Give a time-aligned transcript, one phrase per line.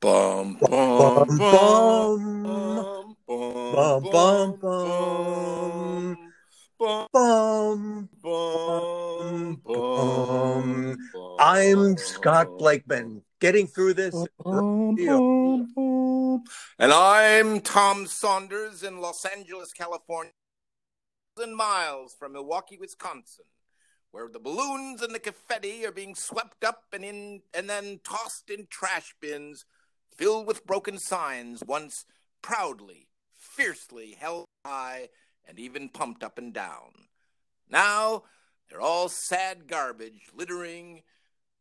[0.00, 6.16] Bum bum bum bum bum bum bum
[6.78, 8.08] Bum, bum
[9.62, 10.96] bum.
[11.38, 13.22] I'm Scott Blakeman.
[13.40, 14.14] Getting through this.
[14.46, 14.98] And
[16.78, 20.32] I'm Tom Saunders in Los Angeles, California,
[21.36, 23.44] and miles from Milwaukee, Wisconsin,
[24.12, 28.48] where the balloons and the confetti are being swept up and in and then tossed
[28.48, 29.66] in trash bins
[30.20, 32.04] filled with broken signs, once
[32.42, 35.08] proudly, fiercely held high
[35.48, 37.08] and even pumped up and down.
[37.70, 38.24] Now
[38.68, 41.02] they're all sad garbage littering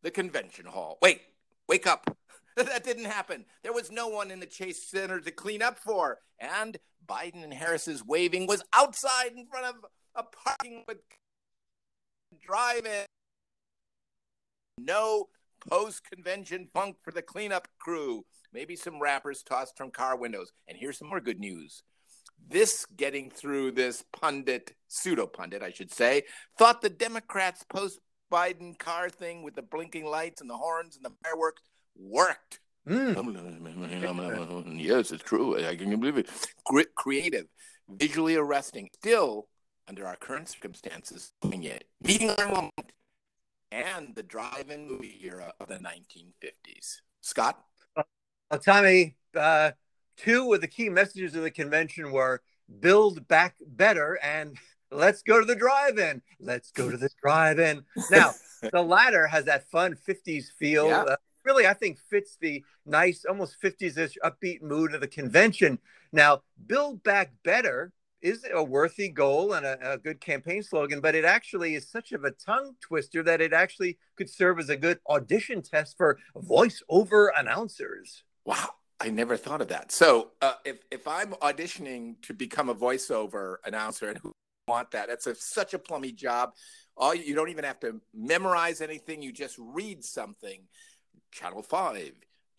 [0.04, 0.98] the convention hall.
[1.02, 1.22] Wait,
[1.70, 2.18] wake up.
[2.58, 3.46] that didn't happen.
[3.64, 6.20] There was no one in the Chase Center to clean up for.
[6.38, 9.76] And Biden and Harris's waving was outside in front of
[10.16, 10.98] a parking with
[12.46, 13.06] drive in.
[14.78, 15.30] No
[15.68, 18.26] post convention funk for the cleanup crew.
[18.54, 20.52] Maybe some wrappers tossed from car windows.
[20.68, 21.84] And here's some more good news.
[22.48, 26.24] This getting through this pundit, pseudo pundit, I should say,
[26.58, 28.00] thought the Democrats' post
[28.32, 31.62] Biden car thing with the blinking lights and the horns and the fireworks
[31.96, 32.60] worked.
[32.88, 34.80] Mm.
[34.80, 35.64] yes, it's true.
[35.64, 36.30] I can believe it.
[36.96, 37.46] Creative,
[37.90, 39.48] visually arresting, still
[39.88, 41.86] under our current circumstances, doing it.
[42.02, 42.92] Meeting our moment
[43.72, 47.02] and the drive-in movie era of the 1950s.
[47.22, 47.64] Scott?
[47.96, 49.72] Well, Tommy, uh,
[50.18, 52.42] two of the key messages of the convention were
[52.80, 54.58] build back better and
[54.92, 56.22] let's go to the drive-in.
[56.40, 57.84] Let's go to the drive-in.
[58.12, 58.32] Now,
[58.72, 60.88] the latter has that fun 50s feel.
[60.88, 61.02] Yeah.
[61.02, 65.80] Uh, really, I think fits the nice, almost 50s-ish upbeat mood of the convention.
[66.12, 71.16] Now, build back better is a worthy goal and a, a good campaign slogan, but
[71.16, 74.78] it actually is such of a tongue twister that it actually could serve as a
[74.78, 78.24] good audition test for voiceover announcers.
[78.46, 79.92] Wow, I never thought of that.
[79.92, 84.32] So, uh, if if I'm auditioning to become a voiceover announcer, and who
[84.68, 85.08] want that?
[85.08, 86.52] That's a, such a plummy job.
[86.96, 89.22] All you, don't even have to memorize anything.
[89.22, 90.62] You just read something.
[91.32, 92.12] Channel Five,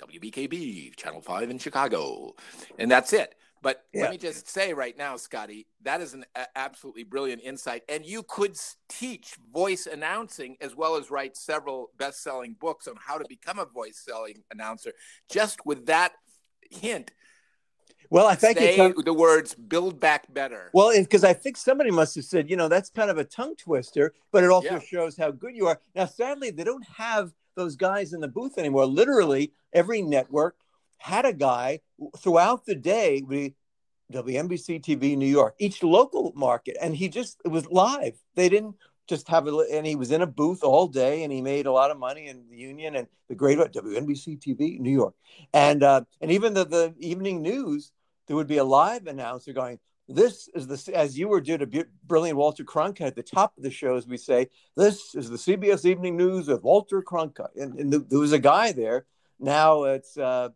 [0.03, 2.35] WBKB, Channel Five in Chicago,
[2.79, 3.35] and that's it.
[3.63, 4.03] But Yeah.
[4.03, 6.25] let me just say right now, Scotty, that is an
[6.57, 7.83] absolutely brilliant insight.
[7.89, 12.97] And you could teach voice announcing as well as write several best selling books on
[12.99, 14.93] how to become a voice selling announcer
[15.29, 16.13] just with that
[16.71, 17.13] hint.
[18.09, 18.95] Well, I thank say you.
[19.05, 20.71] The words build back better.
[20.73, 23.55] Well, because I think somebody must have said, you know, that's kind of a tongue
[23.57, 24.79] twister, but it also Yeah.
[24.81, 25.81] shows how good you are.
[25.95, 28.87] Now, sadly, they don't have those guys in the booth anymore.
[28.87, 30.57] Literally, every network
[31.01, 31.81] had a guy
[32.19, 33.23] throughout the day.
[33.27, 33.55] We
[34.13, 38.19] WNBC TV New York, each local market, and he just it was live.
[38.35, 38.77] They didn't
[39.09, 41.73] just have it, and he was in a booth all day, and he made a
[41.73, 45.15] lot of money in the union and the great WNBC TV New York,
[45.53, 47.93] and uh, and even the the evening news,
[48.27, 49.79] there would be a live announcer going.
[50.09, 53.63] This is the as you were due to brilliant Walter Cronkite at the top of
[53.63, 54.09] the shows.
[54.09, 58.19] We say this is the CBS Evening News with Walter Cronkite, and, and th- there
[58.19, 59.07] was a guy there.
[59.39, 60.49] Now it's uh,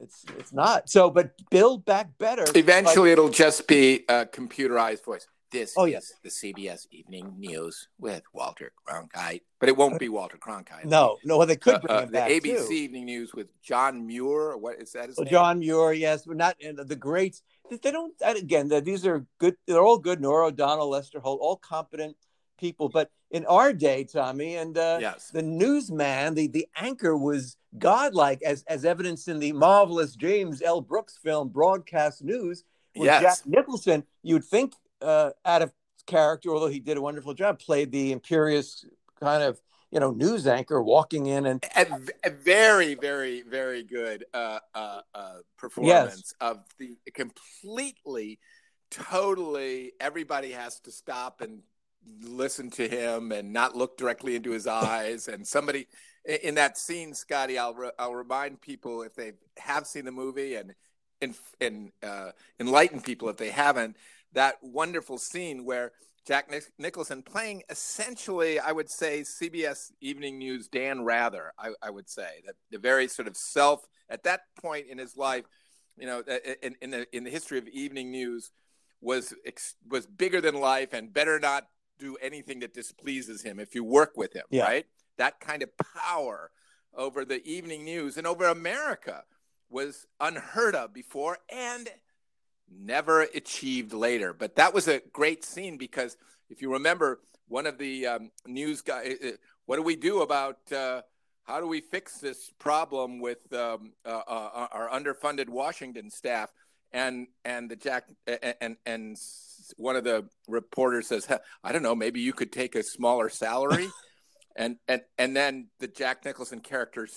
[0.00, 2.44] it's it's not so, but build back better.
[2.54, 5.26] Eventually, it'll just be a computerized voice.
[5.50, 6.00] This Oh, is yeah.
[6.24, 10.84] the CBS Evening News with Walter Cronkite, but it won't be Walter Cronkite.
[10.84, 12.72] No, no, well, they could Uh, bring uh, him the back ABC too.
[12.74, 14.58] Evening News with John Muir.
[14.58, 15.08] What is that?
[15.08, 15.30] His Well, name?
[15.32, 17.42] John Muir, yes, but not the greats.
[17.70, 18.14] They- They don't.
[18.20, 19.56] Again, these are good.
[19.66, 20.20] They're all good.
[20.20, 22.16] Norah O'Donnell, Lester Holt, all competent
[22.58, 22.90] people.
[22.90, 25.30] But in our day, Tommy, and uh, Yes.
[25.30, 30.80] the newsman, the the anchor was godlike, as as evidenced in the marvelous James L.
[30.80, 32.64] Brooks film Broadcast News,
[32.96, 33.22] with Yes.
[33.22, 34.04] Jack Nicholson.
[34.22, 35.72] You'd think uh, out of
[36.06, 38.84] character, although he did a wonderful job, played the imperious
[39.20, 39.60] kind of
[39.90, 41.86] you know news anchor walking in and a,
[42.24, 48.38] a very, very, very good uh, uh, uh, performance of the completely,
[48.90, 49.92] totally.
[50.00, 51.60] Everybody has to stop and
[52.22, 55.28] listen to him and not look directly into his eyes.
[55.28, 55.86] And somebody
[56.24, 60.54] in that scene, Scotty, I'll re- I'll remind people if they have seen the movie
[60.54, 60.74] and
[61.20, 62.30] and and uh,
[62.60, 63.96] enlighten people if they haven't
[64.32, 65.92] that wonderful scene where
[66.26, 71.52] Jack Nich- Nicholson playing essentially, I would say, CBS Evening News Dan Rather.
[71.58, 75.16] I, I would say that the very sort of self at that point in his
[75.16, 75.44] life,
[75.96, 76.22] you know,
[76.62, 78.50] in, in the in the history of evening news,
[79.00, 79.32] was
[79.88, 81.66] was bigger than life and better not
[81.98, 84.64] do anything that displeases him if you work with him, Yeah.
[84.64, 84.86] right?
[85.16, 86.50] That kind of power
[86.94, 89.24] over the evening news and over America
[89.68, 91.88] was unheard of before and
[92.70, 94.32] never achieved later.
[94.32, 96.16] But that was a great scene because
[96.48, 99.30] if you remember, one of the um, news guy, uh,
[99.66, 101.02] what do we do about uh,
[101.44, 106.50] how do we fix this problem with um, uh, uh, our underfunded Washington staff?
[106.92, 108.04] And and the Jack
[108.60, 109.16] and and
[109.76, 111.28] one of the reporters says,
[111.62, 113.88] I don't know, maybe you could take a smaller salary.
[114.56, 117.08] and and and then the Jack Nicholson character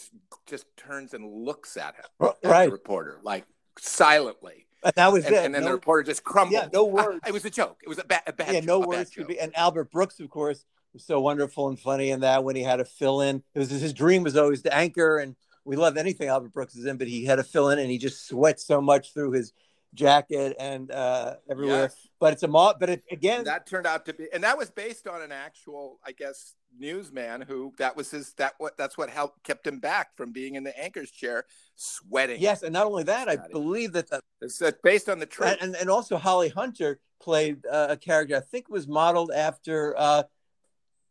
[0.47, 2.65] just turns and looks at him, right?
[2.67, 3.45] the reporter, like
[3.79, 4.67] silently.
[4.83, 5.45] And that was and, it.
[5.45, 6.53] And then no, the reporter just crumbled.
[6.53, 7.19] Yeah, no ah, words.
[7.27, 7.79] it was a joke.
[7.83, 8.53] It was a, ba- a bad.
[8.53, 9.39] Yeah, no words could be.
[9.39, 12.77] And Albert Brooks, of course, was so wonderful and funny in that when he had
[12.77, 13.43] to fill in.
[13.53, 16.85] It was his dream was always to anchor, and we love anything Albert Brooks is
[16.85, 19.53] in, but he had to fill in, and he just sweat so much through his
[19.93, 21.83] jacket and uh, everywhere.
[21.83, 22.07] Yes.
[22.19, 24.69] But it's a mo- but it, again, that turned out to be, and that was
[24.69, 29.09] based on an actual, I guess, newsman who that was his that what that's what
[29.09, 31.45] helped kept him back from being in the anchor's chair,
[31.75, 32.39] sweating.
[32.39, 35.75] Yes, and not only that, I believe that the, it's based on the truth, and,
[35.75, 39.95] and, also Holly Hunter played uh, a character I think was modeled after.
[39.97, 40.23] Uh,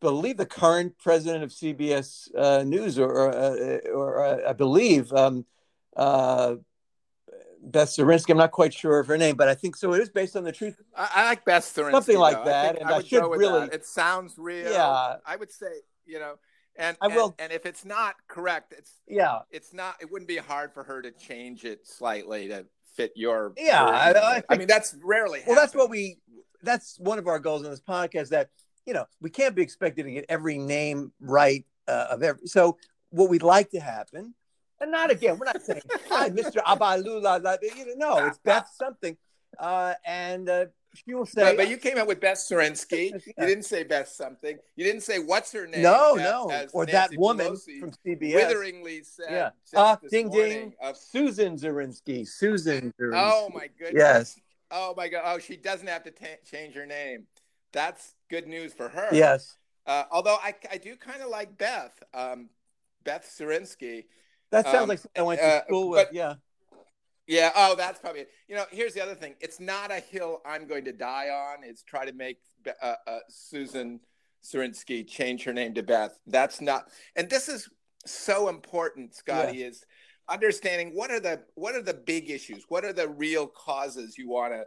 [0.00, 5.12] believe the current president of CBS uh, News, or or, uh, or uh, I believe
[5.12, 5.44] um,
[5.97, 6.55] uh,
[7.62, 8.30] Beth Zirinsky.
[8.30, 9.92] I'm not quite sure of her name, but I think so.
[9.92, 10.76] It is based on the truth.
[10.96, 11.90] I, I like Beth Zirinsky.
[11.92, 12.44] Something like though.
[12.44, 12.76] that.
[12.76, 13.60] I and I, I should really.
[13.60, 13.74] That.
[13.74, 14.70] It sounds real.
[14.70, 15.16] Yeah.
[15.26, 15.66] I would say,
[16.06, 16.34] you know,
[16.76, 17.34] and I will.
[17.38, 19.40] And, and, if it's not correct, it's yeah.
[19.50, 19.96] It's not.
[20.00, 22.66] It wouldn't be hard for her to change it slightly to
[22.96, 23.52] fit your.
[23.56, 23.84] Yeah.
[23.84, 25.42] I, I, think, I, mean, that's rarely.
[25.46, 26.18] Well, that's what we.
[26.62, 28.30] That's one of our goals in this podcast.
[28.30, 28.50] That
[28.86, 32.46] you know we can't be expected to get every name right uh, of every.
[32.46, 32.78] So
[33.10, 34.34] what we'd like to happen
[34.81, 35.38] and not again.
[35.38, 36.62] We're not saying hi, Mr.
[36.65, 37.59] Abalula.
[37.62, 39.17] You know, no, it's Beth something.
[39.59, 41.43] Uh, and uh, she will say.
[41.43, 43.11] But, but, you came out with Beth Zirinsky.
[43.11, 43.19] yeah.
[43.38, 44.59] You didn't say Beth something.
[44.77, 45.82] You didn't say what's her name.
[45.82, 46.50] No, no.
[46.73, 48.35] Or Nancy that woman Pelosi from CBS.
[48.35, 49.27] Witheringly said.
[49.31, 49.50] Yeah.
[49.79, 50.75] Uh, ding ding.
[50.81, 52.27] Of, Susan Zirinsky.
[52.27, 53.12] Susan Zirinsky.
[53.15, 53.94] Oh my goodness.
[53.94, 54.41] Yes.
[54.71, 55.23] Oh my god.
[55.25, 57.27] Oh, she doesn't have to t- change her name.
[57.73, 59.09] That's good news for her.
[59.12, 59.56] Yes.
[59.87, 62.03] Uh, although I, I do kind of like Beth.
[62.15, 62.49] Um,
[63.05, 64.05] Beth Zirinsky.
[64.50, 66.08] That sounds um, like I went to uh, school with.
[66.08, 66.35] But, yeah.
[67.26, 67.52] Yeah.
[67.55, 68.31] Oh, that's probably it.
[68.49, 69.35] You know, here's the other thing.
[69.41, 71.64] It's not a hill I'm going to die on.
[71.64, 72.38] It's try to make
[72.82, 74.00] uh, uh, Susan
[74.44, 76.19] Zirinsky change her name to Beth.
[76.26, 76.88] That's not.
[77.14, 77.69] And this is
[78.05, 79.58] so important, Scotty.
[79.58, 79.67] Yeah.
[79.67, 79.85] Is
[80.29, 82.64] understanding what are the what are the big issues?
[82.69, 84.64] What are the real causes you want to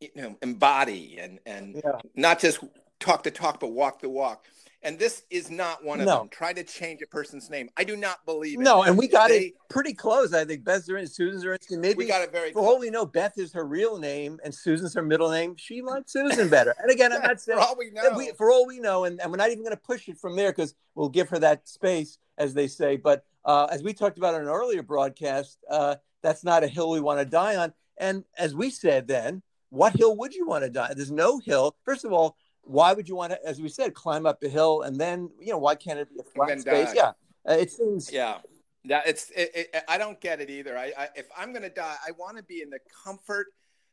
[0.00, 1.98] you know embody and and yeah.
[2.14, 2.60] not just
[3.00, 4.46] talk the talk but walk the walk
[4.82, 6.18] and this is not one of no.
[6.18, 6.28] them.
[6.28, 7.68] Try to change a person's name.
[7.76, 8.62] I do not believe it.
[8.62, 10.32] No, and we got they, it pretty close.
[10.32, 12.52] I think Beth Susan's are maybe we got it very.
[12.52, 15.56] For all we know, Beth is her real name and Susan's her middle name.
[15.56, 16.74] She likes Susan better.
[16.80, 18.16] And again, I'm not saying for all we know.
[18.16, 20.36] We, for all we know, and, and we're not even going to push it from
[20.36, 22.96] there because we'll give her that space, as they say.
[22.96, 26.90] But uh, as we talked about in an earlier broadcast, uh, that's not a hill
[26.90, 27.72] we want to die on.
[27.96, 30.92] And as we said then, what hill would you want to die?
[30.94, 31.76] There's no hill.
[31.84, 32.36] First of all,
[32.68, 35.50] why would you want to, as we said, climb up a hill and then, you
[35.50, 36.88] know, why can't it be a flat space?
[36.88, 36.94] Die.
[36.94, 37.12] Yeah.
[37.48, 38.12] Uh, it seems.
[38.12, 38.38] Yeah.
[38.84, 39.00] Yeah.
[39.06, 40.76] It's, it, it, I don't get it either.
[40.76, 43.46] I, I if I'm going to die, I want to be in the comfort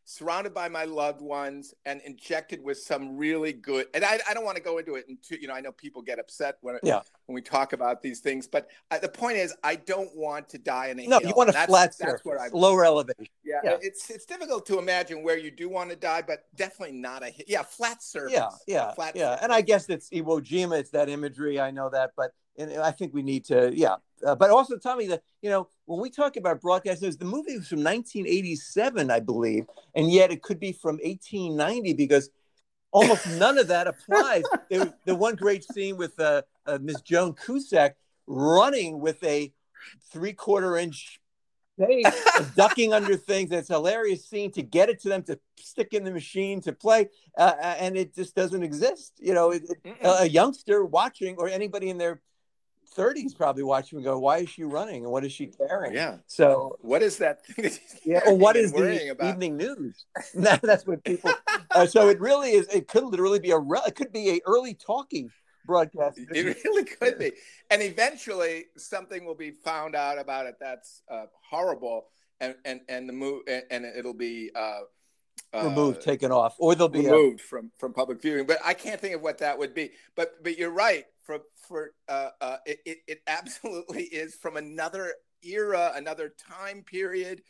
[0.06, 4.46] surrounded by my loved ones and injected with some really good and i, I don't
[4.46, 7.02] want to go into it and you know i know people get upset when, yeah.
[7.26, 10.60] when we talk about these things but uh, the point is i don't want to
[10.60, 11.30] die in a no hill.
[11.30, 14.78] you want a that's, flat that's surface, lower elevation yeah, yeah, it's it's difficult to
[14.78, 18.50] imagine where you do want to die but definitely not a yeah flat surface yeah
[18.68, 19.44] yeah flat yeah surface.
[19.44, 22.92] and i guess it's iwo jima it's that imagery i know that but and I
[22.92, 23.96] think we need to, yeah.
[24.26, 27.58] Uh, but also, Tommy, that you know, when we talk about broadcast news, the movie
[27.58, 32.30] was from 1987, I believe, and yet it could be from 1890 because
[32.92, 34.44] almost none of that applies.
[34.70, 37.98] The one great scene with uh, uh, Miss Joan Cusack
[38.28, 39.54] running with a
[40.12, 41.20] three-quarter inch
[41.80, 42.08] tape,
[42.56, 43.52] ducking under things.
[43.52, 46.74] It's a hilarious scene to get it to them to stick in the machine to
[46.74, 49.14] play, uh, and it just doesn't exist.
[49.20, 52.22] You know, it, it, a youngster watching or anybody in their
[52.96, 55.94] 30s probably watching and go, why is she running and what is she carrying?
[55.94, 56.18] Yeah.
[56.28, 58.22] So what is that that Yeah.
[58.26, 59.30] Or what is the about?
[59.30, 60.06] evening news?
[60.34, 61.32] That's what people.
[61.72, 62.68] uh, so it really is.
[62.68, 63.60] It could literally be a.
[63.60, 65.30] It could be a early talking
[65.66, 66.20] broadcast.
[66.20, 67.32] It really could be,
[67.70, 72.06] and eventually something will be found out about it that's uh, horrible,
[72.40, 74.52] and and and the move, and, and it'll be.
[74.56, 74.82] Uh,
[75.54, 77.44] removed, uh, taken off, or they'll be removed a...
[77.44, 78.46] from from public viewing.
[78.46, 79.92] But I can't think of what that would be.
[80.16, 85.14] But but you're right for for uh, uh, it, it, absolutely is from another
[85.44, 87.42] era, another time period,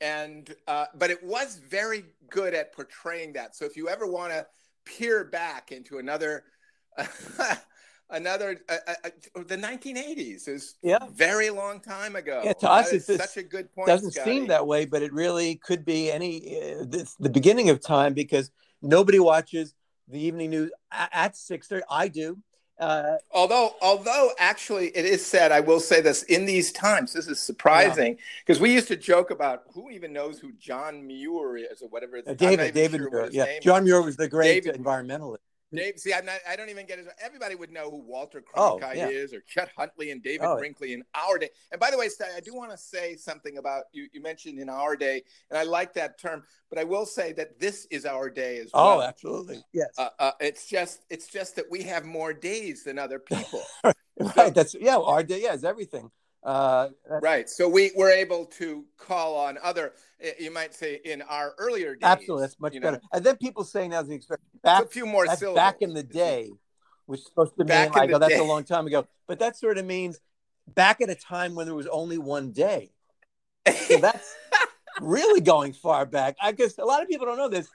[0.00, 3.54] and uh, but it was very good at portraying that.
[3.54, 4.46] So if you ever want to
[4.84, 6.44] peer back into another.
[8.10, 12.92] another uh, uh, uh the 1980s is yeah very long time ago yeah to us
[12.92, 14.30] it's such a good point doesn't Scotty.
[14.30, 18.12] seem that way but it really could be any uh, this, the beginning of time
[18.12, 18.50] because
[18.82, 19.74] nobody watches
[20.08, 22.36] the evening news at, at 6.30 i do
[22.82, 27.12] Uh, although, although actually it is said, I will say this in these times.
[27.12, 28.64] This is surprising because yeah.
[28.64, 32.20] we used to joke about who even knows who John Muir is or whatever.
[32.26, 33.28] Uh, David, David sure Muir.
[33.30, 35.38] Yeah, John Muir was the great David, environmentalist.
[35.74, 37.06] Dave, see, I'm not, I don't even get it.
[37.22, 39.08] Everybody would know who Walter oh, Cronkite oh, yeah.
[39.08, 41.50] is, or Chet Huntley and David oh, Brinkley in our day.
[41.70, 44.08] And by the way, I do want to say something about you.
[44.12, 46.42] You mentioned in our day, and I like that term.
[46.68, 48.98] But I will say that this is our day as oh, well.
[48.98, 49.88] Oh, absolutely, yes.
[49.98, 53.62] Uh, uh, it's just, it's just that we have more days than other people.
[53.84, 53.94] right.
[54.34, 54.96] So, that's yeah.
[54.96, 56.10] Our day, yeah, is everything.
[56.42, 57.48] Uh, right.
[57.48, 59.92] So we were able to call on other,
[60.38, 62.02] you might say, in our earlier days.
[62.02, 62.92] Absolutely, that's much better.
[62.92, 63.08] Know.
[63.12, 64.20] And then people say now the
[64.62, 65.56] back, a few more syllables.
[65.56, 66.50] back in the day,
[67.06, 69.06] which is supposed to mean like, oh, that's a long time ago.
[69.28, 70.18] But that sort of means
[70.66, 72.90] back at a time when there was only one day.
[73.86, 74.34] So that's
[75.00, 76.36] really going far back.
[76.42, 77.68] I guess a lot of people don't know this.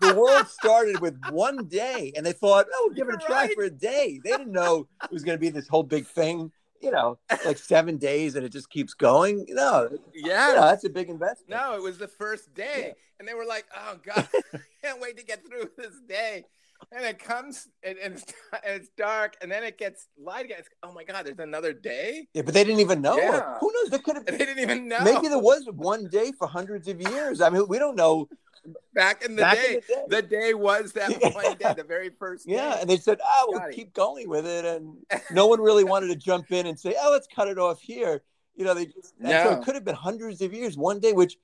[0.00, 3.44] The world started with one day, and they thought, "Oh, we'll give it a try
[3.44, 3.54] right.
[3.54, 6.50] for a day." They didn't know it was going to be this whole big thing
[6.80, 9.46] you know, like seven days and it just keeps going.
[9.48, 11.50] No, yeah, you know, that's a big investment.
[11.50, 12.92] No, it was the first day, yeah.
[13.18, 14.28] and they were like, "Oh God,
[14.82, 16.44] can't wait to get through this day."
[16.92, 18.24] And it comes and, and, it's,
[18.64, 20.56] and, it's, dark, and then it gets light again.
[20.60, 22.26] It's, oh my God, there's another day.
[22.32, 23.16] Yeah, but they didn't even know.
[23.16, 23.58] Yeah.
[23.60, 23.90] Who knows?
[23.90, 24.26] They could have.
[24.30, 25.00] They didn't even know.
[25.04, 27.40] Maybe there was one day for hundreds of years.
[27.40, 28.28] I mean, we don't know
[28.94, 31.32] back in the, back day, in the day, the day was that yeah.
[31.32, 32.54] one day, the very first day.
[32.54, 34.96] Yeah, and they said, "Oh, we'll keep going with it," and
[35.30, 38.22] no one really wanted to jump in and say, "Oh, let's cut it off here."
[38.56, 39.30] You know, they just no.
[39.30, 41.36] so it could have been hundreds of years, one day, which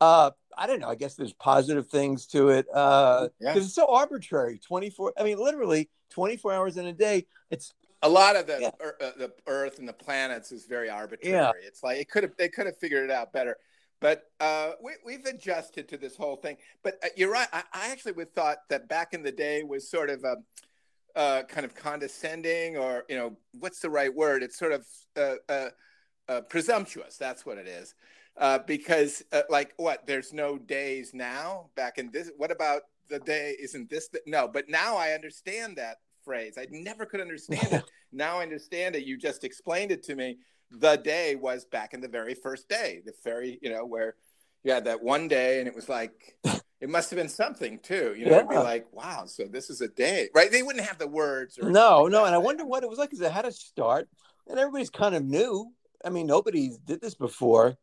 [0.00, 0.88] uh, I don't know.
[0.88, 3.56] I guess there's positive things to it because uh, yeah.
[3.56, 4.58] it's so arbitrary.
[4.58, 5.12] Twenty four.
[5.18, 7.26] I mean, literally twenty four hours in a day.
[7.50, 8.70] It's a lot of the yeah.
[8.80, 11.34] er, uh, the Earth and the planets is very arbitrary.
[11.34, 11.52] Yeah.
[11.66, 13.56] It's like it could have they could have figured it out better.
[14.00, 16.56] But uh, we, have adjusted to this whole thing.
[16.82, 17.48] But uh, you're right.
[17.52, 20.36] I, I, actually would thought that back in the day was sort of a,
[21.18, 24.42] uh, kind of condescending, or you know, what's the right word?
[24.42, 24.86] It's sort of
[25.16, 25.70] uh,
[26.28, 27.16] uh, presumptuous.
[27.16, 27.94] That's what it is.
[28.66, 30.06] because like what?
[30.06, 31.70] There's no days now.
[31.74, 33.56] Back in this, what about the day?
[33.58, 34.46] Isn't this the, no?
[34.46, 36.58] But now I understand that phrase.
[36.58, 37.84] I never could understand it.
[38.12, 39.04] Now I understand it.
[39.04, 40.38] You just explained it to me
[40.70, 44.14] the day was back in the very first day, the very, you know, where
[44.64, 46.36] you had that one day and it was like,
[46.80, 48.42] it must have been something too, you know, yeah.
[48.42, 50.50] be like, wow, so this is a day, right?
[50.50, 51.58] They wouldn't have the words.
[51.62, 51.68] no,
[52.02, 52.20] like no.
[52.20, 52.26] That.
[52.26, 54.08] And I wonder what it was like because it had a start
[54.48, 55.72] and everybody's kind of new.
[56.04, 57.76] I mean, nobody did this before.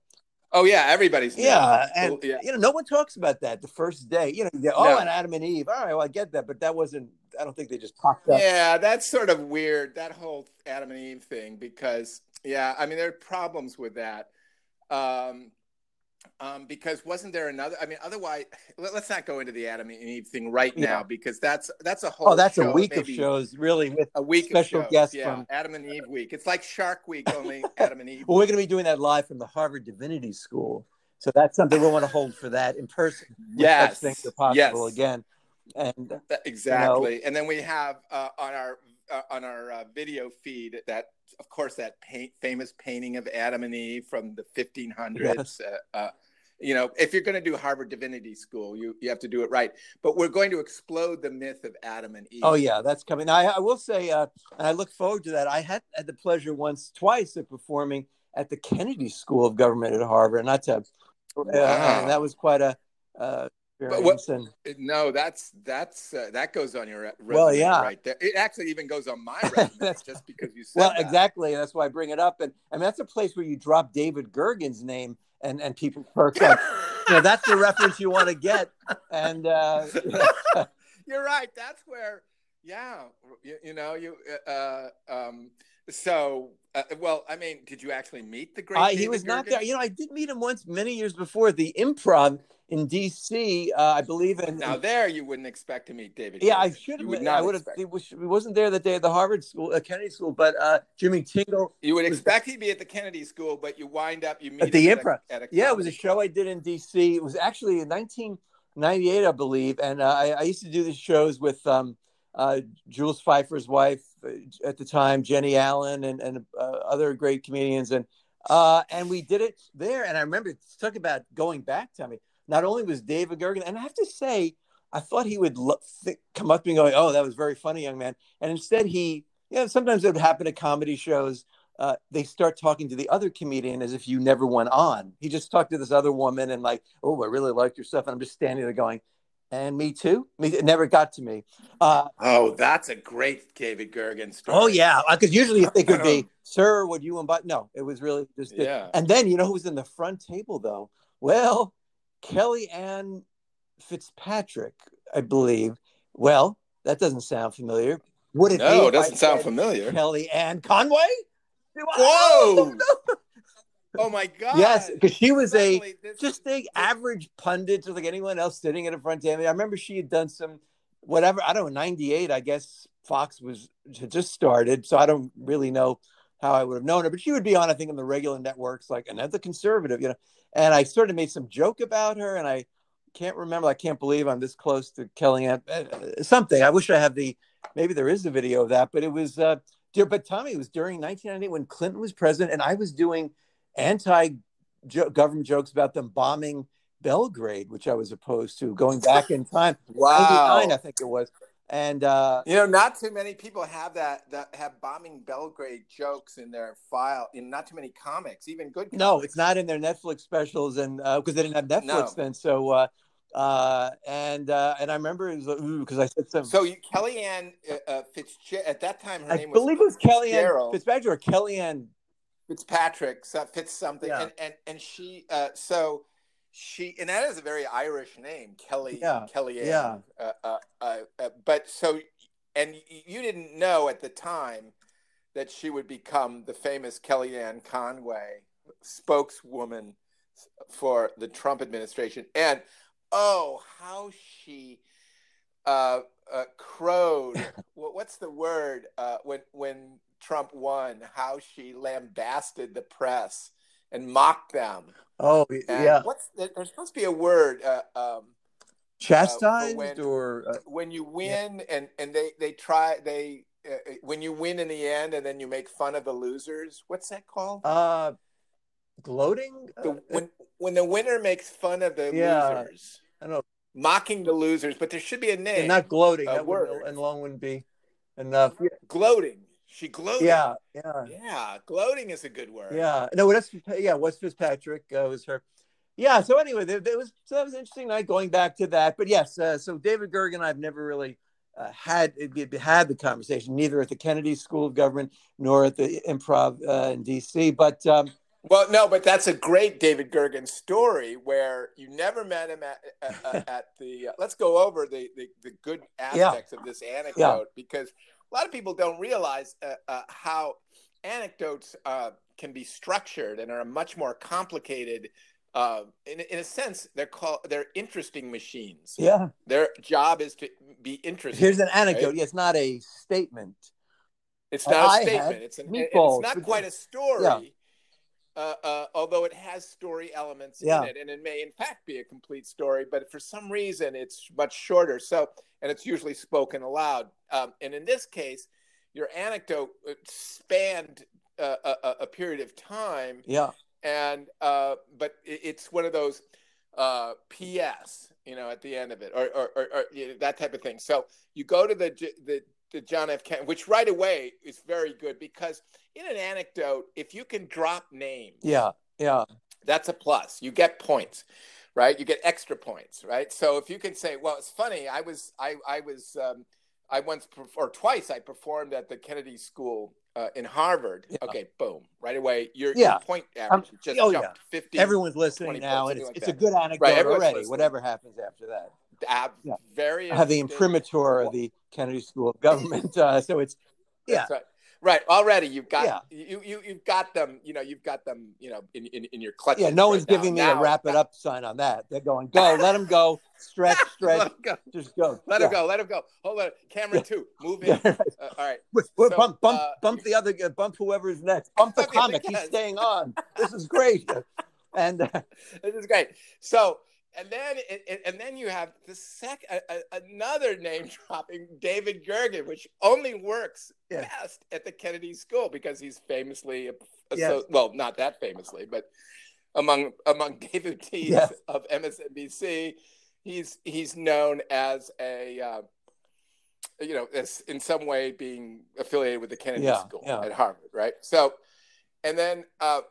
[0.55, 1.45] Oh yeah, everybody's new.
[1.45, 2.37] yeah, and yeah.
[2.43, 4.31] you know, no one talks about that the first day.
[4.31, 4.97] You know, oh, no.
[4.99, 5.67] and Adam and Eve.
[5.67, 7.09] All right, well, I get that, but that wasn't.
[7.39, 8.39] I don't think they just popped up.
[8.39, 9.95] Yeah, that's sort of weird.
[9.95, 14.29] That whole Adam and Eve thing, because yeah, I mean there are problems with that.
[14.89, 15.51] Um,
[16.39, 17.75] um, because wasn't there another?
[17.81, 18.45] I mean, otherwise,
[18.77, 20.85] let, us not go into the Adam and Eve thing right yeah.
[20.85, 22.31] now because that's that's a whole.
[22.31, 25.15] Oh, that's show, a week of shows, really, with a week special of shows, guests
[25.15, 25.33] yeah.
[25.33, 26.33] from Adam and Eve week.
[26.33, 28.25] It's like Shark Week, only Adam and Eve.
[28.27, 30.85] well, we're going to be doing that live from the Harvard Divinity School,
[31.19, 33.27] so that's something we want to hold for that in person.
[33.55, 34.93] Yes, things are possible yes.
[34.93, 35.23] again,
[35.75, 37.15] and exactly.
[37.15, 38.79] You know, and then we have uh, on our
[39.13, 41.05] uh, on our uh, video feed that
[41.39, 45.61] of course that paint, famous painting of adam and eve from the 1500s yes.
[45.61, 46.09] Uh, uh,
[46.59, 49.43] you know if you're going to do harvard divinity school you, you have to do
[49.43, 52.81] it right but we're going to explode the myth of adam and eve oh yeah
[52.81, 54.27] that's coming I, I will say uh,
[54.57, 58.07] and i look forward to that i had, had the pleasure once twice of performing
[58.35, 60.83] at the kennedy school of government at harvard not to
[61.35, 61.99] wow.
[62.01, 62.75] and that was quite a
[63.19, 63.47] uh,
[63.91, 64.49] experience.
[64.63, 68.15] What, and, no, that's that's uh, that goes on your resume well, yeah, right there.
[68.21, 71.01] It actually even goes on my resume just because you said well, that.
[71.01, 71.55] exactly.
[71.55, 74.31] That's why I bring it up, and and that's a place where you drop David
[74.31, 76.59] Gergen's name, and and people perk up.
[77.07, 78.69] you know, that's the reference you want to get,
[79.11, 79.85] and uh,
[81.07, 81.49] you're right.
[81.55, 82.23] That's where,
[82.63, 83.03] yeah,
[83.43, 84.15] you, you know, you.
[84.47, 85.51] Uh, um,
[85.89, 88.79] so, uh, well, I mean, did you actually meet the great?
[88.79, 89.27] Uh, he was Gergen?
[89.27, 89.63] not there.
[89.63, 92.39] You know, I did meet him once many years before the Improv
[92.73, 93.71] in D.C.
[93.77, 94.57] Uh, I believe in.
[94.57, 96.41] Now there, you wouldn't expect to meet David.
[96.41, 97.07] Yeah, I should have.
[97.07, 97.67] Would I would have.
[97.77, 100.79] He, was, not there that day at the Harvard School, uh, Kennedy School, but uh,
[100.97, 101.75] Jimmy Tingle.
[101.83, 104.63] You would expect he'd be at the Kennedy School, but you wind up you meet
[104.63, 105.19] at the Improv.
[105.29, 107.15] At a, yeah, it was a show I did in D.C.
[107.15, 110.97] It was actually in 1998, I believe, and uh, I, I, used to do these
[110.97, 111.95] shows with um,
[112.33, 114.29] uh, Jules Feiffer's wife uh,
[114.65, 118.05] at the time, Jenny Allen, and and other great comedians, and
[118.49, 120.05] and we did it there.
[120.05, 123.77] And I remember talk about going back to me not only was David Gergen, and
[123.77, 124.55] I have to say,
[124.91, 127.55] I thought he would look, th- come up to me going, "Oh, that was very
[127.55, 131.45] funny, young man," and instead he, you know, sometimes it would happen at comedy shows.
[131.79, 135.13] Uh, they start talking to the other comedian as if you never went on.
[135.19, 138.05] He just talked to this other woman and like, "Oh, I really liked your stuff,"
[138.05, 139.01] and I'm just standing there going,
[139.49, 140.27] and Me Too.
[140.37, 141.45] Me, it never got to me.
[141.81, 144.57] Uh, oh, that's a great David Gergen story.
[144.59, 148.27] Oh yeah, because usually they could be, "Sir, would you invite?" No, it was really
[148.37, 148.55] just.
[148.55, 148.89] Yeah.
[148.93, 150.91] And then you know who was in the front table though?
[151.19, 151.73] Well,
[152.23, 153.23] Kellyanne
[153.81, 154.73] Fitzpatrick,
[155.13, 155.75] I believe.
[156.13, 157.99] Well, that doesn't sound familiar.
[158.33, 158.57] Would it?
[158.57, 159.91] No, it doesn't sound familiar.
[159.91, 160.97] Kellyanne Conway.
[161.75, 162.73] Whoa!
[163.97, 164.57] Oh my god!
[164.57, 165.79] Yes, because she was a
[166.19, 169.45] just a average pundit, just like anyone else sitting at a front table.
[169.45, 170.59] I remember she had done some
[171.01, 171.41] whatever.
[171.45, 171.79] I don't know.
[171.81, 175.99] Ninety eight, I guess Fox was just started, so I don't really know
[176.41, 177.11] how I would have known her.
[177.11, 180.07] But she would be on, I think, on the regular networks, like another conservative, you
[180.07, 180.15] know.
[180.55, 182.65] And I sort of made some joke about her, and I
[183.13, 183.67] can't remember.
[183.67, 185.61] I can't believe I'm this close to Kellyanne.
[185.67, 186.61] Uh, something.
[186.61, 187.37] I wish I have the.
[187.75, 189.39] Maybe there is a video of that, but it was.
[189.39, 189.57] Uh,
[189.95, 193.31] but Tommy, it was during 1998 when Clinton was president, and I was doing
[193.77, 196.67] anti-government jokes about them bombing
[197.01, 199.77] Belgrade, which I was opposed to, going back in time.
[199.87, 201.31] wow, I think it was.
[201.69, 206.37] And uh, you know, not too many people have that that have bombing Belgrade jokes
[206.37, 207.29] in their file.
[207.33, 208.89] In not too many comics, even good.
[208.89, 208.99] Comics.
[208.99, 212.23] No, it's not in their Netflix specials, and because uh, they didn't have Netflix no.
[212.23, 212.33] then.
[212.33, 212.87] So, uh,
[213.33, 216.45] uh, and uh, and I remember it was uh because I said some.
[216.45, 219.59] So you, Kellyanne uh, uh Fitzgerald at that time, her I name was.
[219.59, 221.87] I believe it was Kellyanne Fitzpatrick or Kellyanne
[222.47, 224.23] Fitzpatrick, so Fitz something, yeah.
[224.23, 226.03] and and and she, uh, so
[226.55, 229.25] she, and that is a very Irish name, Kelly, yeah.
[229.35, 229.65] Kellyanne.
[229.65, 229.97] Yeah.
[230.19, 231.99] Uh, uh, uh, uh, but so,
[232.55, 234.65] and you didn't know at the time
[235.33, 238.41] that she would become the famous Kellyanne Conway
[238.81, 239.95] spokeswoman
[240.69, 242.61] for the Trump administration, and
[243.11, 244.79] oh, how she
[245.65, 247.43] uh, uh, crowed.
[247.73, 253.49] what's the word uh, when when Trump won, how she lambasted the press
[253.93, 254.83] and mock them.
[255.19, 256.01] Oh, and yeah.
[256.03, 257.61] What's there's supposed to be a word.
[257.63, 258.23] Uh, um,
[258.99, 261.75] Chastised uh, when, or uh, when you win yeah.
[261.77, 265.25] and and they they try they uh, uh, when you win in the end and
[265.25, 266.83] then you make fun of the losers.
[266.87, 267.61] What's that called?
[267.65, 268.13] Uh,
[269.01, 269.69] gloating.
[269.81, 273.01] The, uh, when when the winner makes fun of the yeah, losers.
[273.21, 273.41] I don't know.
[273.75, 275.59] Mocking the losers, but there should be a name.
[275.59, 276.25] And not gloating.
[276.25, 276.69] That word.
[276.69, 277.65] Would, and long wouldn't be
[278.17, 278.53] enough.
[278.87, 279.42] Gloating.
[279.73, 280.27] She gloated.
[280.27, 281.57] Yeah, yeah, yeah.
[281.65, 282.75] Gloating is a good word.
[282.75, 283.95] Yeah, no, that's yeah.
[283.95, 285.41] West Fitzpatrick uh, was her.
[285.97, 286.21] Yeah.
[286.21, 288.97] So anyway, there, there, was so that was an interesting night going back to that.
[288.97, 291.17] But yes, uh, so David Gergen, I've never really
[291.57, 292.13] uh, had
[292.59, 296.91] had the conversation, neither at the Kennedy School of Government nor at the Improv uh,
[296.91, 297.49] in D.C.
[297.49, 298.11] But um,
[298.43, 302.79] well, no, but that's a great David Gergen story where you never met him at
[303.01, 304.09] at, at the.
[304.09, 306.59] Uh, let's go over the the, the good aspects yeah.
[306.59, 307.43] of this anecdote yeah.
[307.55, 307.91] because
[308.33, 310.55] a lot of people don't realize uh, uh, how
[311.03, 315.09] anecdotes uh, can be structured and are much more complicated.
[315.53, 318.95] Uh, in, in a sense, they're called they're interesting machines.
[318.97, 320.49] Yeah, their job is to
[320.81, 321.39] be interesting.
[321.39, 322.07] Here's an anecdote.
[322.07, 322.15] Right?
[322.15, 323.55] Yeah, it's not a statement.
[324.51, 325.43] It's not I a statement.
[325.43, 327.23] It's, an, it's not quite a story.
[327.23, 327.39] Yeah.
[328.35, 330.81] Uh, uh, although it has story elements yeah.
[330.81, 333.95] in it, and it may in fact be a complete story, but for some reason
[333.95, 334.97] it's much shorter.
[334.97, 335.29] So,
[335.61, 337.07] and it's usually spoken aloud.
[337.31, 338.47] Um, and in this case,
[338.93, 341.03] your anecdote uh, spanned
[341.39, 343.21] uh, a, a, period of time.
[343.25, 343.49] Yeah.
[343.83, 346.21] And uh, but it's one of those
[346.77, 348.13] uh, P.S.
[348.25, 350.53] You know, at the end of it, or, or, or, or you know, that type
[350.53, 350.79] of thing.
[350.79, 351.89] So you go to the
[352.25, 352.41] the
[352.81, 353.23] John F.
[353.23, 355.61] Kennedy, which right away is very good because
[355.95, 359.25] in an anecdote, if you can drop names, yeah, yeah,
[359.65, 360.41] that's a plus.
[360.41, 361.25] You get points,
[361.75, 361.97] right?
[361.97, 363.31] You get extra points, right?
[363.31, 366.45] So if you can say, well, it's funny, I was, I, I was, um,
[366.89, 371.07] I once or twice I performed at the Kennedy School uh, in Harvard.
[371.09, 371.17] Yeah.
[371.23, 372.49] Okay, boom, right away.
[372.53, 372.91] Your, yeah.
[372.91, 374.59] your point average um, just oh, jumped yeah.
[374.59, 374.79] 50.
[374.79, 377.35] Everyone's listening now, and it's, like it's a good anecdote right, already.
[377.35, 377.49] Listening.
[377.49, 378.71] Whatever happens after that.
[379.07, 379.55] Ab- yeah.
[379.75, 380.09] Very.
[380.09, 383.55] Have the imprimatur of the Kennedy School of Government, uh, so it's
[384.07, 384.25] yeah.
[384.29, 384.41] Right.
[384.83, 384.99] Right.
[385.07, 385.99] Already you've got yeah.
[386.11, 389.21] you, you you've got them, you know, you've got them, you know, in, in, in
[389.21, 389.57] your clutch.
[389.57, 391.85] Yeah, no one's giving me now, a wrap it up sign on that.
[391.89, 394.33] They're going, go, let them go, stretch, stretch.
[394.41, 394.57] go.
[394.73, 395.21] Just go.
[395.25, 395.47] Let yeah.
[395.47, 396.01] him go, let him go.
[396.25, 396.49] Hold on.
[396.69, 397.79] Camera two, move in.
[397.85, 397.95] uh,
[398.37, 398.59] all right.
[398.75, 401.51] So, bump bump uh, bump the other bump whoever's next.
[401.57, 402.21] Bump the comic.
[402.27, 403.13] He's staying on.
[403.37, 404.11] This is great.
[404.75, 405.21] And uh,
[405.61, 406.07] this is great.
[406.39, 406.79] So
[407.17, 407.57] and then
[408.05, 414.01] and then you have the second another name dropping David Gergen, which only works yeah.
[414.01, 416.73] best at the Kennedy School because he's famously, a,
[417.15, 417.43] yes.
[417.49, 418.85] well, not that famously, but
[419.55, 421.33] among among devotees yes.
[421.47, 422.73] of MSNBC,
[423.23, 425.61] he's he's known as a uh,
[426.81, 430.21] you know as in some way being affiliated with the Kennedy yeah, School yeah.
[430.21, 430.93] at Harvard, right?
[431.01, 431.33] So,
[432.03, 432.45] and then.
[432.59, 432.81] Uh,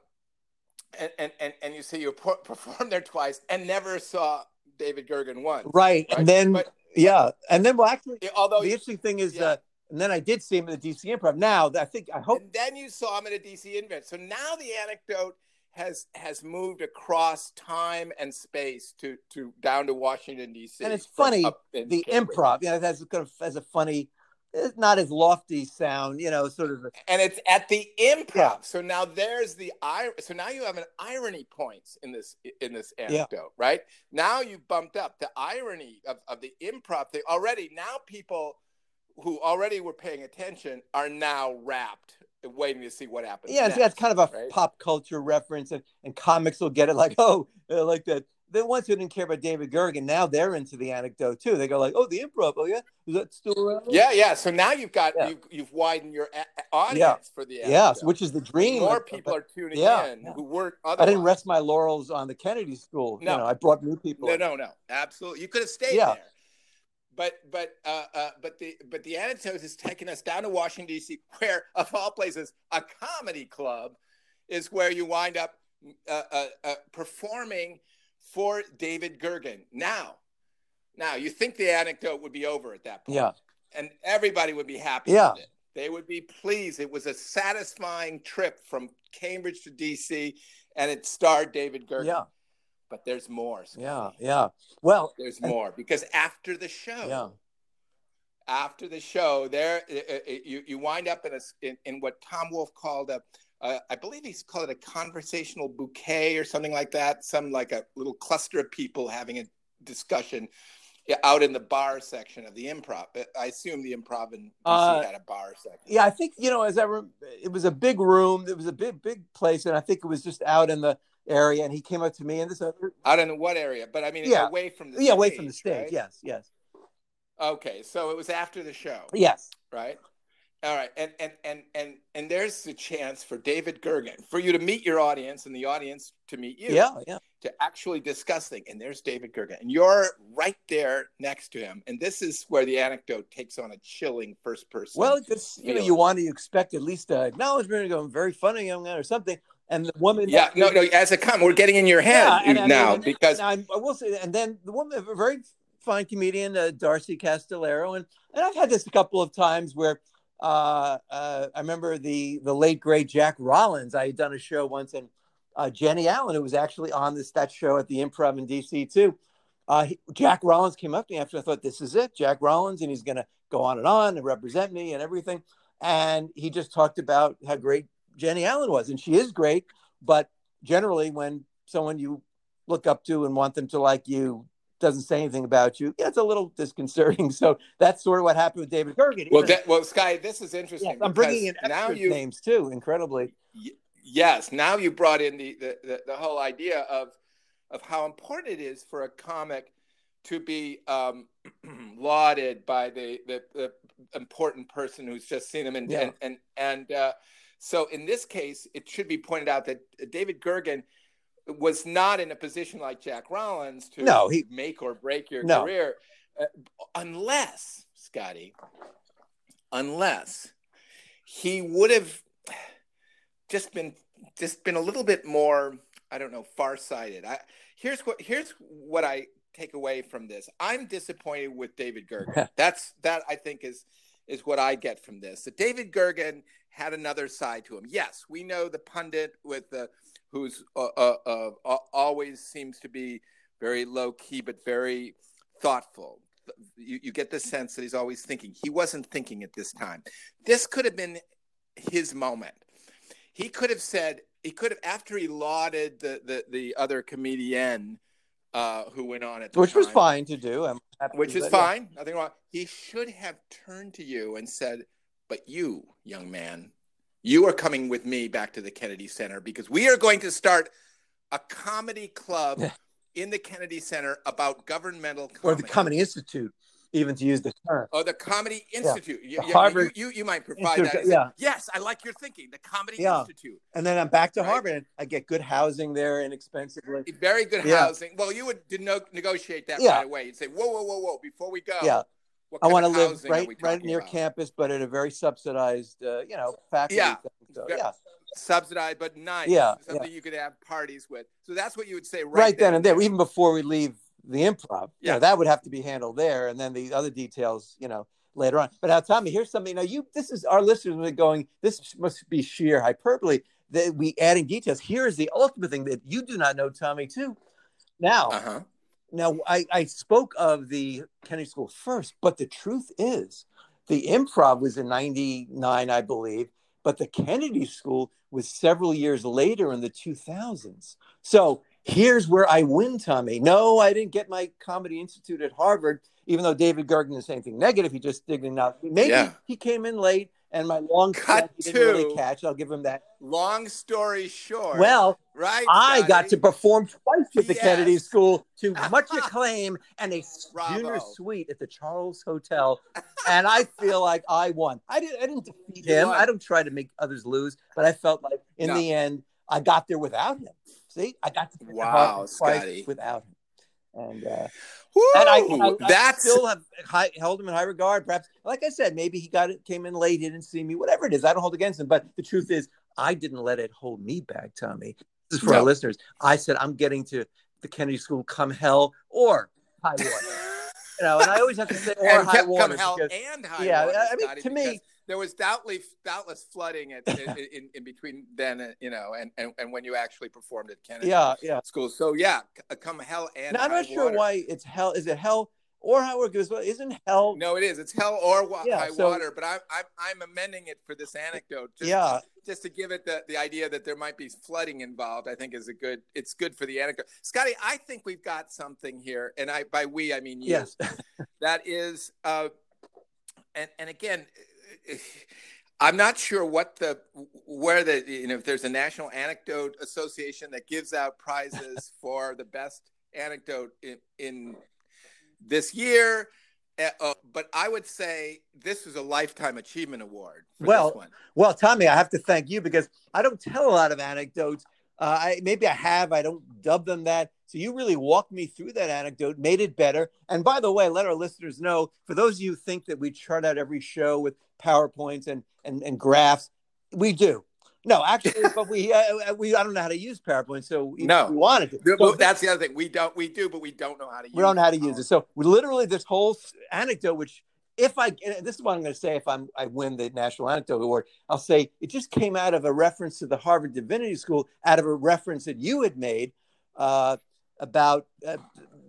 [0.98, 2.12] and and and, you see you
[2.44, 4.42] perform there twice and never saw
[4.78, 5.68] David Gergen once.
[5.72, 6.18] Right, right?
[6.18, 9.44] and then but, yeah, and then well, actually, although the interesting thing is, yeah.
[9.44, 9.56] uh,
[9.90, 11.36] and then I did see him at the DC Improv.
[11.36, 12.40] Now I think I hope.
[12.40, 14.04] And then you saw him at a DC Improv.
[14.04, 15.36] So now the anecdote
[15.72, 20.84] has has moved across time and space to to down to Washington D.C.
[20.84, 22.36] And it's funny the Cambridge.
[22.36, 22.58] improv.
[22.62, 24.08] You know, it has kind of has a funny
[24.52, 26.86] it's not as lofty sound, you know, sort of.
[27.08, 28.34] And it's at the improv.
[28.34, 28.56] Yeah.
[28.60, 29.72] So now there's the
[30.20, 33.38] so now you have an irony points in this in this anecdote, yeah.
[33.56, 33.80] right?
[34.10, 37.70] Now you bumped up the irony of, of the improv thing already.
[37.74, 38.54] Now people
[39.16, 43.52] who already were paying attention are now wrapped waiting to see what happens.
[43.52, 44.50] Yeah, next, that's kind of a right?
[44.50, 48.66] pop culture reference, and, and comics will get it like, oh, uh, like that the
[48.66, 51.56] ones who didn't care about David Gergen, now they're into the anecdote too.
[51.56, 52.54] They go like, "Oh, the improv.
[52.56, 54.34] Oh, yeah, is that still around?" Yeah, yeah.
[54.34, 55.28] So now you've got yeah.
[55.30, 57.16] you've, you've widened your a- audience yeah.
[57.34, 57.72] for the anecdote.
[57.72, 58.80] yes, which is the dream.
[58.80, 60.74] More people are tuning yeah, in who weren't.
[60.84, 61.02] Otherwise.
[61.02, 63.18] I didn't rest my laurels on the Kennedy School.
[63.22, 64.28] No, you know, I brought new people.
[64.28, 64.40] No, in.
[64.40, 64.68] no, no.
[64.88, 66.18] Absolutely, you could have stayed there.
[67.16, 70.94] But but uh, uh, but the but the anecdote has taken us down to Washington
[70.94, 73.92] D.C., where of all places, a comedy club
[74.48, 75.54] is where you wind up
[76.08, 77.80] uh, uh, uh performing
[78.22, 79.60] for David Gergen.
[79.72, 80.16] Now,
[80.96, 83.16] now you think the anecdote would be over at that point.
[83.16, 83.32] Yeah.
[83.74, 85.32] And everybody would be happy yeah.
[85.32, 85.48] with it.
[85.74, 86.80] They would be pleased.
[86.80, 90.34] It was a satisfying trip from Cambridge to DC
[90.76, 92.06] and it starred David Gergen.
[92.06, 92.24] Yeah.
[92.90, 93.64] But there's more.
[93.64, 93.84] Scotty.
[93.84, 94.48] Yeah, yeah.
[94.82, 97.28] Well, there's more because after the show, yeah.
[98.48, 102.20] After the show, there uh, uh, you, you wind up in a in, in what
[102.28, 103.22] Tom Wolfe called a
[103.62, 107.24] uh, I believe he's called it a conversational bouquet or something like that.
[107.24, 109.44] Some like a little cluster of people having a
[109.84, 110.48] discussion
[111.24, 113.06] out in the bar section of the improv.
[113.14, 115.80] But I assume the improv in DC uh, had a bar section.
[115.86, 117.08] Yeah, I think you know, as I re-
[117.42, 118.46] it was a big room.
[118.48, 120.98] It was a big, big place, and I think it was just out in the
[121.28, 121.64] area.
[121.64, 123.86] And he came up to me and this other out in what area?
[123.90, 125.82] But I mean, yeah, away from the yeah, stage, away from the stage.
[125.82, 125.92] Right?
[125.92, 126.50] Yes, yes.
[127.40, 129.00] Okay, so it was after the show.
[129.12, 129.50] Yes.
[129.72, 129.98] Right.
[130.64, 134.52] All right, and and and and and there's the chance for David Gergen for you
[134.52, 136.72] to meet your audience and the audience to meet you.
[136.72, 137.18] Yeah, yeah.
[137.40, 141.82] To actually discuss things, and there's David Gergen, and you're right there next to him,
[141.88, 145.00] and this is where the anecdote takes on a chilling first person.
[145.00, 148.66] Well, because you know you want to expect at least a acknowledgement, going very funny
[148.66, 150.28] young man or something, and the woman.
[150.28, 150.82] Yeah, no, no.
[150.92, 154.16] As a come, we're getting in your head yeah, now and, because I will say,
[154.22, 155.38] and then the woman, a very
[155.80, 160.00] fine comedian, uh, Darcy Castellero, and and I've had this a couple of times where
[160.42, 163.94] uh, uh, I remember the the late great Jack Rollins.
[163.94, 165.08] I had done a show once, and
[165.54, 168.92] uh, Jenny Allen, who was actually on this that show at the Improv in DC
[168.92, 169.16] too.
[169.68, 172.38] Uh, he, Jack Rollins came up to me after I thought this is it, Jack
[172.40, 175.44] Rollins, and he's going to go on and on and represent me and everything.
[175.80, 179.66] And he just talked about how great Jenny Allen was, and she is great.
[180.02, 180.28] But
[180.64, 182.20] generally, when someone you
[182.66, 184.46] look up to and want them to like you
[184.82, 187.30] doesn't say anything about you, yeah, it's a little disconcerting.
[187.42, 189.28] So that's sort of what happened with David Gergen.
[189.30, 190.98] Well, that, well, Sky, this is interesting.
[191.00, 193.32] I'm bringing in now you, names too, incredibly.
[193.54, 193.70] Y-
[194.02, 197.08] yes, now you brought in the, the, the, the, whole idea of
[197.70, 199.72] of how important it is for a comic
[200.24, 201.26] to be um,
[201.96, 203.72] lauded by the, the, the
[204.14, 206.00] important person who's just seen him, and yeah.
[206.00, 207.12] and and, and uh,
[207.58, 210.82] so in this case, it should be pointed out that David Gergen
[211.46, 215.42] was not in a position like Jack Rollins to no, he, make or break your
[215.42, 215.62] no.
[215.62, 215.94] career,
[216.40, 216.44] uh,
[216.94, 218.54] unless Scotty,
[219.72, 220.52] unless
[221.24, 222.20] he would have
[223.48, 223.94] just been
[224.38, 225.76] just been a little bit more,
[226.10, 227.24] I don't know, farsighted.
[227.24, 227.38] I
[227.76, 230.48] here's what here's what I take away from this.
[230.60, 232.48] I'm disappointed with David Gergen.
[232.56, 233.84] That's that I think is
[234.26, 235.42] is what I get from this.
[235.42, 237.84] That David Gergen had another side to him.
[237.86, 239.90] Yes, we know the pundit with the
[240.32, 243.20] who's uh, uh, uh, always seems to be
[243.60, 245.14] very low key but very
[245.60, 246.20] thoughtful.
[246.76, 248.54] You, you get the sense that he's always thinking.
[248.64, 250.02] He wasn't thinking at this time.
[250.44, 251.18] This could have been
[251.76, 252.54] his moment.
[253.32, 257.98] He could have said, he could have, after he lauded the, the, the other comedian
[258.52, 260.78] uh, who went on at Which time, was fine to do.
[261.14, 261.88] which is fine.
[261.92, 262.00] Yeah.
[262.00, 262.30] Nothing wrong.
[262.50, 264.80] He should have turned to you and said,
[265.28, 266.72] but you, young man,
[267.22, 270.30] you are coming with me back to the Kennedy Center because we are going to
[270.30, 270.68] start
[271.30, 272.60] a comedy club
[273.14, 275.40] in the Kennedy Center about governmental comedy.
[275.42, 276.52] or the Comedy Institute,
[276.92, 277.86] even to use the term.
[277.92, 279.20] Oh, the Comedy Institute.
[279.22, 279.46] Yeah.
[279.46, 279.92] You, Harvard.
[279.94, 281.10] You, you, you, might provide Institute, that.
[281.10, 281.30] Yeah.
[281.38, 282.48] Yes, I like your thinking.
[282.50, 283.20] The Comedy yeah.
[283.20, 283.60] Institute.
[283.74, 284.48] And then I'm back to right?
[284.48, 287.04] Harvard, and I get good housing there inexpensively.
[287.20, 287.80] Very good yeah.
[287.80, 288.16] housing.
[288.16, 288.60] Well, you would
[289.12, 290.24] negotiate that right away.
[290.24, 291.18] You'd say, "Whoa, whoa, whoa, whoa!
[291.22, 292.02] Before we go, yeah."
[292.60, 294.10] I want to live right right near about?
[294.10, 296.96] campus, but at a very subsidized, uh, you know, faculty.
[296.96, 297.16] Yeah,
[297.54, 297.92] so, yeah.
[298.34, 299.48] Subsidized, but nice.
[299.48, 300.14] Yeah, something yeah.
[300.14, 301.26] you could have parties with.
[301.44, 303.94] So that's what you would say right, right then and there, even before we leave
[304.24, 304.90] the improv.
[305.00, 307.76] Yeah, you know, that would have to be handled there, and then the other details,
[307.78, 308.70] you know, later on.
[308.80, 309.76] But now, Tommy, here's something.
[309.76, 311.48] Now, you this is our listeners are going.
[311.60, 314.80] This must be sheer hyperbole that we adding details.
[314.80, 317.36] Here is the ultimate thing that you do not know, Tommy, too.
[317.98, 318.60] Now, uh-huh.
[319.12, 323.44] Now I, I spoke of the Kennedy School first, but the truth is,
[323.88, 326.48] the improv was in '99, I believe,
[326.82, 330.96] but the Kennedy School was several years later in the 2000s.
[331.20, 333.38] So here's where I win, Tommy.
[333.38, 337.38] No, I didn't get my Comedy Institute at Harvard, even though David Gergen is saying
[337.38, 337.92] anything negative.
[337.92, 338.74] He just didn't know.
[338.82, 339.32] Maybe yeah.
[339.44, 342.44] he came in late and my long cut didn't really catch.
[342.44, 343.02] I'll give him that.
[343.20, 344.78] Long story short.
[344.78, 345.64] Well, right.
[345.68, 347.62] I got to perform twice with the yes.
[347.62, 350.22] Kennedy School to much acclaim and a
[350.68, 352.80] junior suite at the Charles Hotel,
[353.28, 354.80] and I feel like I won.
[354.88, 355.22] I didn't.
[355.22, 356.08] I didn't defeat him.
[356.08, 358.74] I don't try to make others lose, but I felt like in no.
[358.74, 360.48] the end I got there without him.
[360.88, 362.84] See, I got to wow, Scotty.
[362.86, 363.34] without him,
[363.94, 364.26] and.
[364.26, 364.48] uh
[364.94, 368.04] Woo, and I, I, I still have high, held him in high regard.
[368.04, 370.74] Perhaps, like I said, maybe he got it, came in late, he didn't see me,
[370.74, 371.24] whatever it is.
[371.24, 371.86] I don't hold against him.
[371.86, 374.96] But the truth is, I didn't let it hold me back, Tommy.
[375.30, 375.60] This is for no.
[375.60, 375.96] our listeners.
[376.20, 377.24] I said, I'm getting to
[377.62, 379.48] the Kennedy School come hell or
[379.82, 380.02] high water.
[381.00, 382.76] you know, and I always have to say or high water.
[382.76, 383.98] Come hell because, and high yeah, water.
[383.98, 387.06] I mean, to me, there was doubtless doubtless flooding at,
[387.52, 391.08] in, in, between then, you know, and, and, and when you actually performed at Kennedy
[391.08, 391.60] yeah, yeah.
[391.64, 391.88] School.
[391.88, 392.40] So yeah,
[392.80, 394.92] come hell and now, I'm not sure why it's hell.
[394.92, 396.30] Is it hell or high water?
[396.30, 397.36] Because isn't hell?
[397.36, 397.78] No, it is.
[397.78, 399.32] It's hell or wa- yeah, high so, water.
[399.34, 401.70] But I'm, I'm I'm amending it for this anecdote.
[401.76, 402.20] Just, yeah.
[402.44, 405.54] Just to give it the, the idea that there might be flooding involved, I think
[405.54, 406.00] is a good.
[406.14, 407.06] It's good for the anecdote.
[407.22, 410.50] Scotty, I think we've got something here, and I by we I mean you.
[410.50, 410.76] Yes.
[411.40, 412.48] that is, uh,
[413.54, 414.26] and and again.
[415.80, 416.98] I'm not sure what the
[417.44, 422.36] where the you know if there's a national anecdote association that gives out prizes for
[422.36, 422.82] the best
[423.14, 424.56] anecdote in, in
[425.44, 426.28] this year.
[426.78, 430.44] Uh, uh, but I would say this was a lifetime achievement award.
[430.58, 431.04] well,
[431.34, 434.64] well, Tommy, I have to thank you because I don't tell a lot of anecdotes.
[435.02, 437.32] Uh, I maybe I have, I don't dub them that.
[437.46, 440.12] So you really walked me through that anecdote, made it better.
[440.28, 443.00] And by the way, let our listeners know for those of you who think that
[443.00, 446.50] we chart out every show with PowerPoints and and, and graphs.
[446.92, 447.44] We do.
[447.84, 450.94] No, actually, but we uh, uh, we I don't know how to use PowerPoint, so
[450.96, 451.96] no, we wanted to.
[451.98, 452.76] So, that's the other thing.
[452.76, 453.16] We don't.
[453.16, 454.28] We do, but we don't know how to.
[454.28, 455.04] use We don't know how to use it.
[455.04, 456.36] So literally this whole
[456.70, 457.42] anecdote, which
[457.76, 460.50] if I this is what I'm going to say if I'm I win the National
[460.50, 464.14] Anecdote Award, I'll say it just came out of a reference to the Harvard Divinity
[464.16, 466.32] School, out of a reference that you had made
[466.76, 467.16] uh,
[467.58, 468.06] about.
[468.26, 468.36] Uh,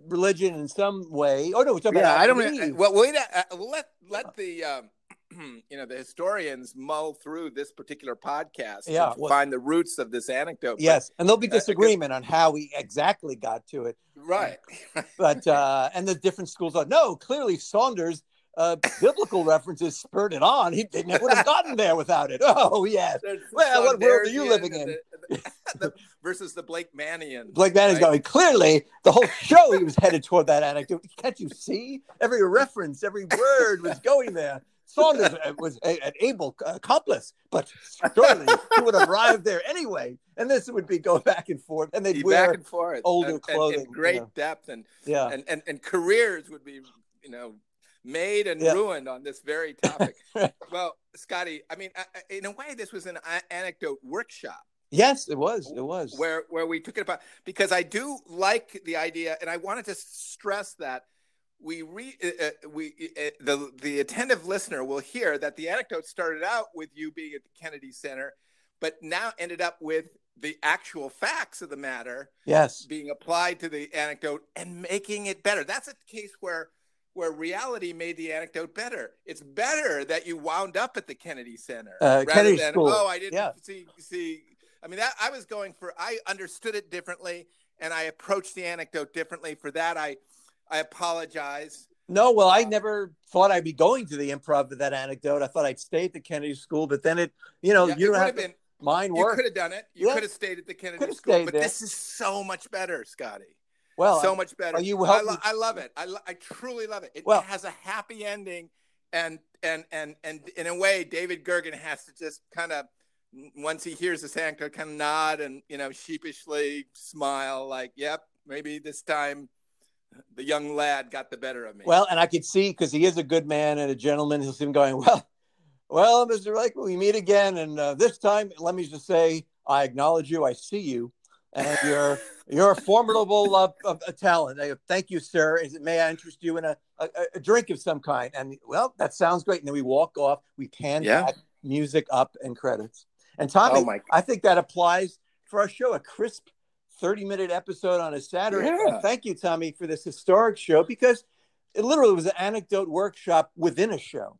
[0.06, 1.50] religion in some way.
[1.54, 2.36] Oh no, it's about yeah, I don't.
[2.36, 3.14] Mean, Well, wait.
[3.16, 4.90] Uh, let let the um,
[5.70, 10.10] you know the historians mull through this particular podcast yeah, well, find the roots of
[10.10, 13.84] this anecdote yes but, and there'll be disagreement uh, on how we exactly got to
[13.84, 14.58] it right
[15.18, 18.22] but uh and the different schools are no clearly saunders
[18.56, 20.72] uh, biblical references spurred it on.
[20.72, 22.40] He they never would have gotten there without it.
[22.56, 23.20] Oh yes.
[23.52, 24.96] well, what world are you living in?
[25.28, 27.50] The, the, versus the Blake Mannion.
[27.52, 28.08] Blake Mannion's right?
[28.08, 28.84] going clearly.
[29.02, 31.04] The whole show he was headed toward that anecdote.
[31.16, 32.02] Can't you see?
[32.20, 34.62] Every reference, every word was going there.
[34.86, 37.72] Saunders was a, an able accomplice, but
[38.14, 40.16] surely he would have arrived there anyway.
[40.36, 43.00] And this would be go back and forth, and they'd wear back and forth.
[43.04, 44.30] older and, clothing, and, and great you know.
[44.34, 46.80] depth, and yeah, and, and and careers would be,
[47.22, 47.54] you know,
[48.04, 48.72] made and yeah.
[48.72, 50.16] ruined on this very topic.
[50.70, 51.90] well, Scotty, I mean,
[52.30, 53.18] in a way, this was an
[53.50, 54.62] anecdote workshop.
[54.90, 55.72] Yes, it was.
[55.74, 59.50] It was where where we took it apart because I do like the idea, and
[59.50, 61.02] I wanted to stress that
[61.60, 66.06] we re, uh, uh we uh, the the attentive listener will hear that the anecdote
[66.06, 68.34] started out with you being at the Kennedy Center,
[68.80, 70.06] but now ended up with
[70.38, 72.30] the actual facts of the matter.
[72.46, 75.64] Yes, being applied to the anecdote and making it better.
[75.64, 76.68] That's a case where
[77.14, 79.12] where reality made the anecdote better.
[79.24, 82.88] It's better that you wound up at the Kennedy Center uh, rather Kennedy than School.
[82.88, 83.52] oh I didn't yeah.
[83.62, 84.42] see see.
[84.82, 87.46] I mean that I was going for I understood it differently
[87.78, 89.54] and I approached the anecdote differently.
[89.54, 90.16] For that I
[90.70, 91.88] I apologize.
[92.06, 95.40] No, well, I uh, never thought I'd be going to the improv with that anecdote.
[95.42, 98.12] I thought I'd stay at the Kennedy School, but then it, you know, yeah, you
[98.12, 99.32] don't have been, mind work.
[99.32, 99.86] You could have done it.
[99.94, 100.14] You yeah.
[100.14, 101.62] could have stayed at the Kennedy School, but there.
[101.62, 103.56] this is so much better, Scotty.
[103.96, 104.80] Well, so much better.
[104.80, 105.92] you I, lo- I, love it.
[105.96, 107.12] I, lo- I truly love it.
[107.14, 108.70] It well, has a happy ending,
[109.12, 112.86] and and and and in a way, David Gergen has to just kind of
[113.56, 118.22] once he hears the anecdote, kind of nod and you know sheepishly smile, like, "Yep,
[118.46, 119.48] maybe this time."
[120.36, 121.84] the young lad got the better of me.
[121.86, 124.40] Well, and I could see because he is a good man and a gentleman.
[124.40, 125.28] He'll see him going, well,
[125.88, 126.56] well, Mr.
[126.56, 130.44] Lake, we meet again, and uh, this time, let me just say, I acknowledge you,
[130.44, 131.12] I see you,
[131.54, 134.60] and you're you're a formidable uh, uh, talent.
[134.86, 135.56] thank you, sir.
[135.58, 138.30] Is it, may I interest you in a, a, a, drink of some kind?
[138.34, 139.60] And well, that sounds great.
[139.60, 140.40] And then we walk off.
[140.58, 141.22] We pan yeah.
[141.22, 143.06] back, music up, and credits.
[143.38, 145.94] And Tommy, oh I think that applies for our show.
[145.94, 146.48] A crisp
[147.00, 148.68] 30 minute episode on a Saturday.
[148.68, 149.00] Yeah.
[149.00, 151.24] Thank you, Tommy, for this historic show because
[151.74, 154.38] it literally was an anecdote workshop within a show.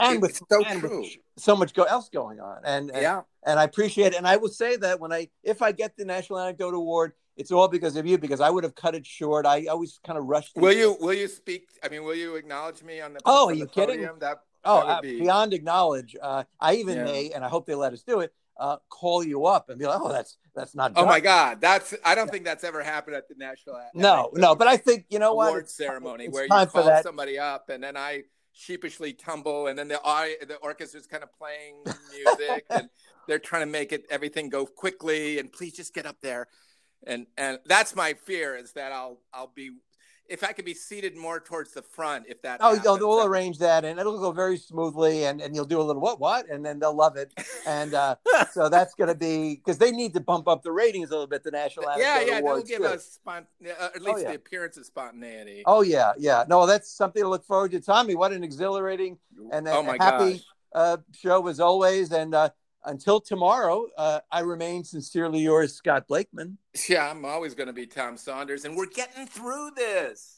[0.00, 1.00] And with so and true.
[1.00, 4.16] With so much go, else going on, and, and yeah, and I appreciate it.
[4.16, 7.52] And I will say that when I, if I get the National Anecdote Award, it's
[7.52, 9.46] all because of you because I would have cut it short.
[9.46, 10.56] I always kind of rushed.
[10.56, 10.96] Will you?
[11.00, 11.68] Will you speak?
[11.82, 13.20] I mean, will you acknowledge me on the?
[13.24, 14.02] Oh, on are you kidding?
[14.18, 15.20] That, oh, that uh, be...
[15.20, 16.16] beyond acknowledge.
[16.20, 17.04] Uh, I even yeah.
[17.04, 18.34] may, and I hope they let us do it.
[18.58, 21.94] Uh, call you up and be like, "Oh, that's that's not." Oh my God, that's
[22.04, 23.76] I don't think that's ever happened at the national.
[23.94, 27.38] No, no, but I think you know award what ceremony it's where you call somebody
[27.38, 30.00] up and then I sheepishly tumble and then the
[30.46, 31.82] the orchestra's kind of playing
[32.12, 32.88] music and
[33.26, 36.48] they're trying to make it everything go quickly and please just get up there.
[37.06, 39.70] And and that's my fear is that I'll I'll be
[40.28, 42.58] if I could be seated more towards the front, if that.
[42.60, 45.82] Oh, happens, they'll, arrange that, and it'll go very smoothly, and, and you'll do a
[45.82, 47.32] little what what, and then they'll love it,
[47.66, 48.16] and uh,
[48.52, 51.26] so that's going to be because they need to bump up the ratings a little
[51.26, 51.42] bit.
[51.42, 54.28] The national yeah yeah they'll give us spont- uh, at oh, least oh, yeah.
[54.28, 55.62] the appearance of spontaneity.
[55.66, 57.80] Oh yeah yeah no that's something to look forward to.
[57.80, 59.18] Tommy, what an exhilarating
[59.52, 60.42] and oh my happy
[60.74, 62.34] uh, show as always, and.
[62.88, 66.56] Until tomorrow, uh, I remain sincerely yours, Scott Blakeman.
[66.88, 70.37] Yeah, I'm always going to be Tom Saunders, and we're getting through this.